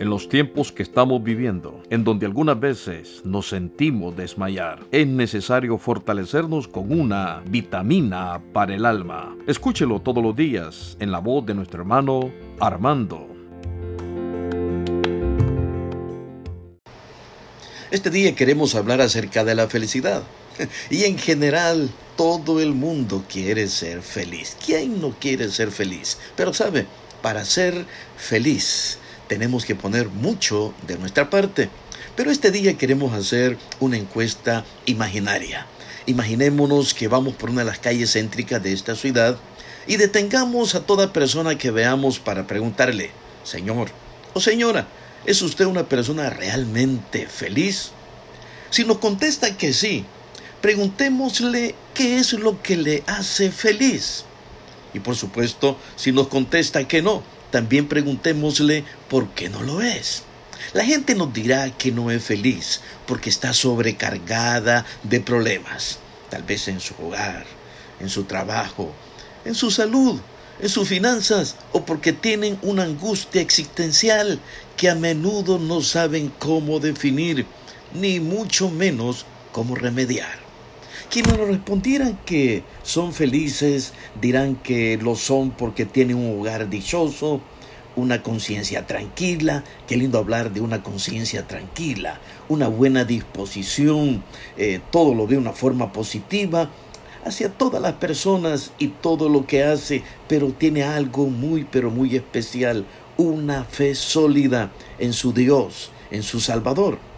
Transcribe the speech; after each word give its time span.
En 0.00 0.08
los 0.08 0.30
tiempos 0.30 0.72
que 0.72 0.82
estamos 0.82 1.22
viviendo, 1.22 1.82
en 1.90 2.04
donde 2.04 2.24
algunas 2.24 2.58
veces 2.58 3.20
nos 3.22 3.50
sentimos 3.50 4.16
desmayar, 4.16 4.82
es 4.90 5.06
necesario 5.06 5.76
fortalecernos 5.76 6.68
con 6.68 6.98
una 6.98 7.42
vitamina 7.46 8.40
para 8.54 8.74
el 8.74 8.86
alma. 8.86 9.36
Escúchelo 9.46 10.00
todos 10.00 10.24
los 10.24 10.34
días 10.34 10.96
en 11.00 11.12
la 11.12 11.18
voz 11.18 11.44
de 11.44 11.52
nuestro 11.52 11.80
hermano 11.80 12.32
Armando. 12.60 13.28
Este 17.90 18.08
día 18.08 18.34
queremos 18.34 18.74
hablar 18.74 19.02
acerca 19.02 19.44
de 19.44 19.54
la 19.54 19.68
felicidad. 19.68 20.22
Y 20.88 21.04
en 21.04 21.18
general, 21.18 21.90
todo 22.16 22.58
el 22.60 22.72
mundo 22.72 23.22
quiere 23.30 23.68
ser 23.68 24.00
feliz. 24.00 24.56
¿Quién 24.64 24.98
no 24.98 25.10
quiere 25.20 25.50
ser 25.50 25.70
feliz? 25.70 26.16
Pero 26.36 26.54
sabe, 26.54 26.86
para 27.20 27.44
ser 27.44 27.84
feliz 28.16 28.99
tenemos 29.30 29.64
que 29.64 29.76
poner 29.76 30.08
mucho 30.08 30.74
de 30.88 30.98
nuestra 30.98 31.30
parte. 31.30 31.70
Pero 32.16 32.32
este 32.32 32.50
día 32.50 32.76
queremos 32.76 33.12
hacer 33.12 33.58
una 33.78 33.96
encuesta 33.96 34.64
imaginaria. 34.86 35.68
Imaginémonos 36.06 36.94
que 36.94 37.06
vamos 37.06 37.36
por 37.36 37.50
una 37.50 37.60
de 37.60 37.66
las 37.66 37.78
calles 37.78 38.14
céntricas 38.14 38.60
de 38.60 38.72
esta 38.72 38.96
ciudad 38.96 39.38
y 39.86 39.98
detengamos 39.98 40.74
a 40.74 40.80
toda 40.80 41.12
persona 41.12 41.56
que 41.56 41.70
veamos 41.70 42.18
para 42.18 42.48
preguntarle, 42.48 43.12
Señor 43.44 43.92
o 44.34 44.40
señora, 44.40 44.88
¿es 45.24 45.42
usted 45.42 45.66
una 45.66 45.88
persona 45.88 46.28
realmente 46.28 47.28
feliz? 47.28 47.92
Si 48.70 48.84
nos 48.84 48.98
contesta 48.98 49.56
que 49.56 49.72
sí, 49.72 50.04
preguntémosle 50.60 51.76
qué 51.94 52.18
es 52.18 52.32
lo 52.32 52.60
que 52.60 52.76
le 52.76 53.04
hace 53.06 53.52
feliz. 53.52 54.24
Y 54.92 54.98
por 54.98 55.14
supuesto, 55.14 55.78
si 55.94 56.10
nos 56.10 56.26
contesta 56.26 56.88
que 56.88 57.00
no, 57.00 57.22
también 57.50 57.88
preguntémosle 57.88 58.84
por 59.08 59.28
qué 59.30 59.48
no 59.48 59.62
lo 59.62 59.82
es. 59.82 60.22
La 60.72 60.84
gente 60.84 61.14
nos 61.14 61.32
dirá 61.32 61.70
que 61.76 61.90
no 61.90 62.10
es 62.10 62.22
feliz 62.22 62.80
porque 63.06 63.30
está 63.30 63.52
sobrecargada 63.52 64.86
de 65.02 65.20
problemas, 65.20 65.98
tal 66.28 66.42
vez 66.42 66.68
en 66.68 66.80
su 66.80 66.94
hogar, 67.02 67.44
en 67.98 68.08
su 68.08 68.24
trabajo, 68.24 68.92
en 69.44 69.54
su 69.54 69.70
salud, 69.70 70.20
en 70.60 70.68
sus 70.68 70.88
finanzas 70.88 71.56
o 71.72 71.84
porque 71.84 72.12
tienen 72.12 72.58
una 72.62 72.84
angustia 72.84 73.40
existencial 73.40 74.38
que 74.76 74.90
a 74.90 74.94
menudo 74.94 75.58
no 75.58 75.82
saben 75.82 76.32
cómo 76.38 76.78
definir, 76.78 77.46
ni 77.94 78.20
mucho 78.20 78.70
menos 78.70 79.24
cómo 79.52 79.74
remediar. 79.74 80.39
Quienes 81.08 81.38
nos 81.38 81.48
respondieran 81.48 82.18
que 82.24 82.62
son 82.82 83.12
felices 83.12 83.94
dirán 84.20 84.56
que 84.56 84.98
lo 84.98 85.16
son 85.16 85.50
porque 85.50 85.86
tienen 85.86 86.16
un 86.16 86.40
hogar 86.40 86.68
dichoso, 86.68 87.40
una 87.96 88.22
conciencia 88.22 88.86
tranquila, 88.86 89.64
qué 89.86 89.96
lindo 89.96 90.18
hablar 90.18 90.52
de 90.52 90.60
una 90.60 90.82
conciencia 90.82 91.46
tranquila, 91.46 92.20
una 92.48 92.68
buena 92.68 93.04
disposición, 93.04 94.22
eh, 94.56 94.80
todo 94.90 95.14
lo 95.14 95.26
de 95.26 95.36
una 95.36 95.52
forma 95.52 95.92
positiva 95.92 96.70
hacia 97.24 97.50
todas 97.50 97.82
las 97.82 97.94
personas 97.94 98.72
y 98.78 98.88
todo 98.88 99.28
lo 99.28 99.46
que 99.46 99.64
hace, 99.64 100.02
pero 100.28 100.48
tiene 100.52 100.84
algo 100.84 101.26
muy, 101.26 101.64
pero 101.64 101.90
muy 101.90 102.16
especial, 102.16 102.86
una 103.16 103.64
fe 103.64 103.94
sólida 103.94 104.70
en 104.98 105.12
su 105.12 105.32
Dios, 105.32 105.90
en 106.10 106.22
su 106.22 106.40
Salvador. 106.40 107.09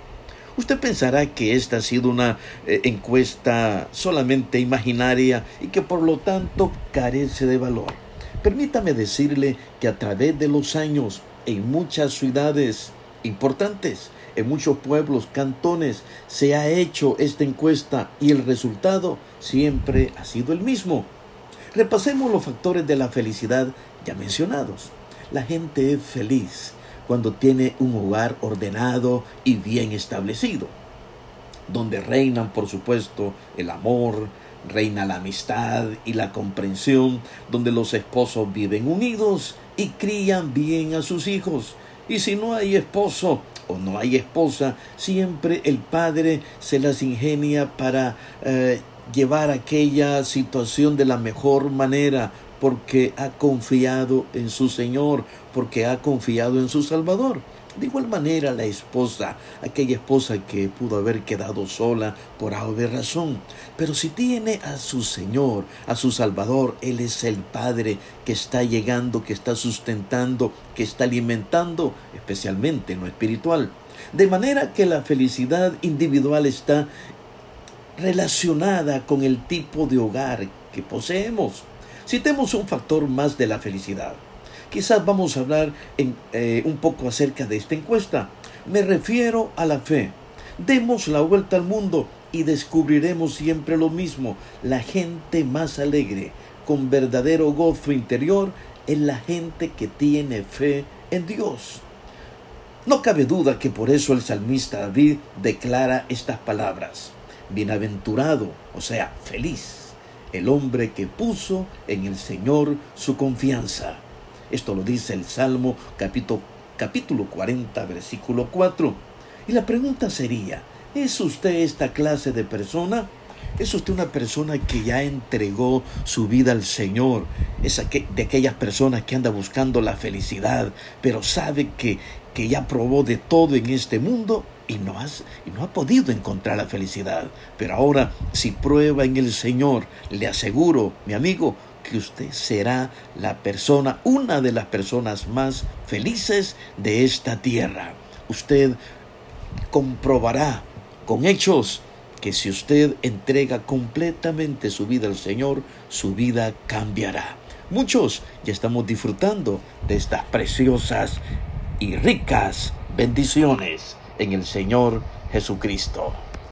Usted 0.57 0.79
pensará 0.79 1.27
que 1.27 1.55
esta 1.55 1.79
ha 1.79 1.81
sido 1.81 2.11
una 2.11 2.39
eh, 2.67 2.83
encuesta 2.85 3.89
solamente 3.91 4.61
imaginaria 4.61 5.45
y 5.63 5.69
que 5.69 5.81
por 5.81 6.03
lo 6.03 6.19
tanto 6.19 6.71
carece 6.93 7.47
de 7.47 7.57
valor. 7.57 7.95
Permítame 8.43 8.93
decirle 8.93 9.57
que 9.81 9.89
a 9.89 9.99
través 9.99 10.39
de 10.39 10.49
los 10.49 10.77
años, 10.77 11.23
en 11.47 11.71
muchas 11.71 12.13
ciudades 12.13 12.93
importantes, 13.23 14.11
en 14.37 14.49
muchos 14.49 14.77
pueblos, 14.79 15.27
cantones, 15.33 16.03
se 16.27 16.55
ha 16.55 16.69
hecho 16.69 17.17
esta 17.19 17.45
encuesta 17.45 18.11
y 18.21 18.31
el 18.31 18.45
resultado 18.45 19.17
siempre 19.41 20.13
ha 20.19 20.25
sido 20.25 20.53
el 20.53 20.61
mismo. 20.61 21.07
Repasemos 21.75 22.31
los 22.31 22.45
factores 22.45 22.87
de 22.87 22.97
la 22.97 23.09
felicidad 23.09 23.69
ya 24.05 24.15
mencionados. 24.15 24.91
La 25.31 25.45
gente 25.45 25.95
es 25.95 26.03
feliz 26.03 26.75
cuando 27.13 27.33
tiene 27.33 27.75
un 27.79 27.95
hogar 27.95 28.37
ordenado 28.41 29.23
y 29.45 29.57
bien 29.57 29.93
establecido, 29.93 30.67
donde 31.71 32.01
reinan, 32.01 32.55
por 32.55 32.71
supuesto, 32.71 33.35
el 33.59 33.69
amor, 33.69 34.29
reina 34.67 35.05
la 35.05 35.17
amistad 35.17 35.89
y 36.07 36.15
la 36.15 36.33
comprensión, 36.33 37.21
donde 37.51 37.71
los 37.71 37.93
esposos 37.93 38.51
viven 38.51 38.89
unidos 38.89 39.57
y 39.77 39.89
crían 39.89 40.55
bien 40.55 40.95
a 40.95 41.03
sus 41.03 41.27
hijos. 41.27 41.75
Y 42.09 42.21
si 42.21 42.35
no 42.35 42.55
hay 42.55 42.77
esposo 42.77 43.43
o 43.69 43.77
no 43.77 43.99
hay 43.99 44.17
esposa, 44.17 44.77
siempre 44.97 45.61
el 45.65 45.77
padre 45.77 46.41
se 46.61 46.79
las 46.79 47.03
ingenia 47.03 47.77
para 47.77 48.17
eh, 48.43 48.81
llevar 49.13 49.51
aquella 49.51 50.25
situación 50.25 50.97
de 50.97 51.05
la 51.05 51.19
mejor 51.19 51.71
manera, 51.71 52.33
porque 52.63 53.13
ha 53.17 53.31
confiado 53.31 54.25
en 54.35 54.49
su 54.49 54.69
Señor, 54.69 55.25
porque 55.53 55.85
ha 55.85 56.01
confiado 56.01 56.61
en 56.61 56.69
su 56.69 56.85
Salvador. 56.85 57.41
De 57.75 57.87
igual 57.87 58.07
manera 58.07 58.53
la 58.53 58.63
esposa, 58.63 59.37
aquella 59.63 59.97
esposa 59.97 60.47
que 60.47 60.69
pudo 60.69 60.99
haber 60.99 61.23
quedado 61.23 61.67
sola 61.67 62.15
por 62.39 62.55
haber 62.55 62.93
razón, 62.93 63.39
pero 63.77 63.95
si 63.95 64.11
tiene 64.11 64.61
a 64.63 64.77
su 64.77 65.03
Señor, 65.03 65.65
a 65.89 65.97
su 65.97 66.13
Salvador, 66.13 66.77
Él 66.83 67.01
es 67.01 67.25
el 67.25 67.39
Padre 67.39 67.99
que 68.25 68.33
está 68.33 68.63
llegando, 68.63 69.25
que 69.25 69.33
está 69.33 69.57
sustentando, 69.57 70.53
que 70.77 70.85
está 70.85 71.03
alimentando, 71.03 71.93
especialmente 72.15 72.93
en 72.93 73.01
lo 73.01 73.09
espiritual. 73.09 73.73
De 74.13 74.29
manera 74.29 74.73
que 74.73 74.87
la 74.87 75.03
felicidad 75.03 75.73
individual 75.83 76.47
está 76.47 76.87
relacionada 77.99 79.05
con 79.05 79.25
el 79.25 79.45
tipo 79.49 79.89
de 79.89 79.99
hogar 79.99 80.47
que 80.73 80.83
poseemos. 80.83 81.65
Citemos 82.07 82.55
un 82.55 82.67
factor 82.67 83.09
más 83.09 83.39
de 83.39 83.47
la 83.47 83.59
felicidad. 83.59 84.15
Quizás 84.71 85.05
vamos 85.05 85.37
a 85.37 85.41
hablar 85.41 85.73
eh, 85.99 86.63
un 86.65 86.79
poco 86.79 87.09
acerca 87.09 87.47
de 87.47 87.57
esta 87.57 87.75
encuesta. 87.75 88.31
Me 88.67 88.83
refiero 88.83 89.53
a 89.57 89.67
la 89.67 89.81
fe. 89.81 90.11
Demos 90.59 91.09
la 91.09 91.21
vuelta 91.21 91.57
al 91.57 91.63
mundo 91.63 92.09
y 92.33 92.43
descubriremos 92.43 93.35
siempre 93.35 93.77
lo 93.77 93.91
mismo. 93.91 94.37
La 94.63 94.81
gente 94.81 95.45
más 95.45 95.79
alegre, 95.79 96.33
con 96.67 96.91
verdadero 96.91 97.53
gozo 97.53 97.93
interior, 97.93 98.51
es 98.87 98.99
la 98.99 99.17
gente 99.17 99.71
que 99.71 99.89
tiene 99.89 100.43
fe 100.43 100.85
en 101.11 101.27
Dios. 101.27 101.81
No 102.85 103.01
cabe 103.01 103.27
duda 103.27 103.59
que 103.59 103.71
por 103.71 103.91
eso 103.91 104.13
el 104.13 104.23
salmista 104.23 104.81
David 104.81 105.19
declara 105.41 106.05
estas 106.09 106.39
palabras. 106.39 107.13
Bienaventurado, 107.51 108.51
o 108.75 108.81
sea, 108.81 109.13
feliz 109.25 109.82
el 110.33 110.49
hombre 110.49 110.93
que 110.93 111.07
puso 111.07 111.67
en 111.87 112.07
el 112.07 112.17
Señor 112.17 112.77
su 112.95 113.17
confianza. 113.17 113.97
Esto 114.51 114.75
lo 114.75 114.83
dice 114.83 115.15
el 115.15 115.25
Salmo 115.25 115.77
capítulo, 115.97 116.41
capítulo 116.77 117.25
40, 117.27 117.85
versículo 117.87 118.49
4. 118.51 118.95
Y 119.49 119.53
la 119.53 119.67
pregunta 119.67 120.11
sería, 120.11 120.63
¿es 120.95 121.21
usted 121.21 121.51
esta 121.57 121.93
clase 121.93 122.33
de 122.33 122.45
persona? 122.45 123.09
¿Es 123.59 123.75
usted 123.75 123.93
una 123.93 124.07
persona 124.07 124.59
que 124.59 124.83
ya 124.83 125.03
entregó 125.03 125.83
su 126.05 126.29
vida 126.29 126.53
al 126.53 126.65
Señor? 126.65 127.27
¿Es 127.63 127.83
de 128.15 128.23
aquellas 128.23 128.55
personas 128.55 129.03
que 129.03 129.15
anda 129.15 129.31
buscando 129.31 129.81
la 129.81 129.97
felicidad, 129.97 130.73
pero 131.03 131.23
sabe 131.23 131.71
que, 131.77 131.99
que 132.35 132.49
ya 132.49 132.67
probó 132.67 133.03
de 133.03 133.19
todo 133.19 133.55
en 133.55 133.69
este 133.69 133.99
mundo? 133.99 134.45
Y 134.69 134.79
no, 134.79 134.99
has, 134.99 135.25
y 135.47 135.51
no 135.51 135.65
ha 135.65 135.73
podido 135.73 136.13
encontrar 136.13 136.57
la 136.57 136.67
felicidad. 136.67 137.29
Pero 137.59 137.75
ahora, 137.75 138.13
si 138.33 138.53
prueba 138.53 139.05
en 139.05 139.17
el 139.17 139.33
Señor, 139.33 139.87
le 140.11 140.27
aseguro, 140.27 140.93
mi 141.07 141.15
amigo, 141.15 141.57
que 141.83 141.97
usted 141.97 142.31
será 142.31 142.91
la 143.19 143.39
persona, 143.39 144.01
una 144.05 144.41
de 144.41 144.53
las 144.53 144.67
personas 144.67 145.29
más 145.29 145.65
felices 145.87 146.57
de 146.77 147.05
esta 147.05 147.43
tierra. 147.43 147.95
Usted 148.29 148.77
comprobará 149.71 150.63
con 151.07 151.27
hechos 151.27 151.83
que 152.21 152.33
si 152.33 152.49
usted 152.49 152.95
entrega 153.03 153.63
completamente 153.63 154.71
su 154.71 154.87
vida 154.87 155.09
al 155.09 155.17
Señor, 155.17 155.63
su 155.89 156.15
vida 156.15 156.55
cambiará. 156.67 157.37
Muchos 157.71 158.23
ya 158.45 158.53
estamos 158.53 158.87
disfrutando 158.87 159.61
de 159.89 159.97
estas 159.97 160.25
preciosas 160.27 161.19
y 161.81 161.97
ricas 161.97 162.73
bendiciones 162.97 163.97
en 164.19 164.33
el 164.33 164.45
Señor 164.45 165.03
Jesucristo. 165.33 166.13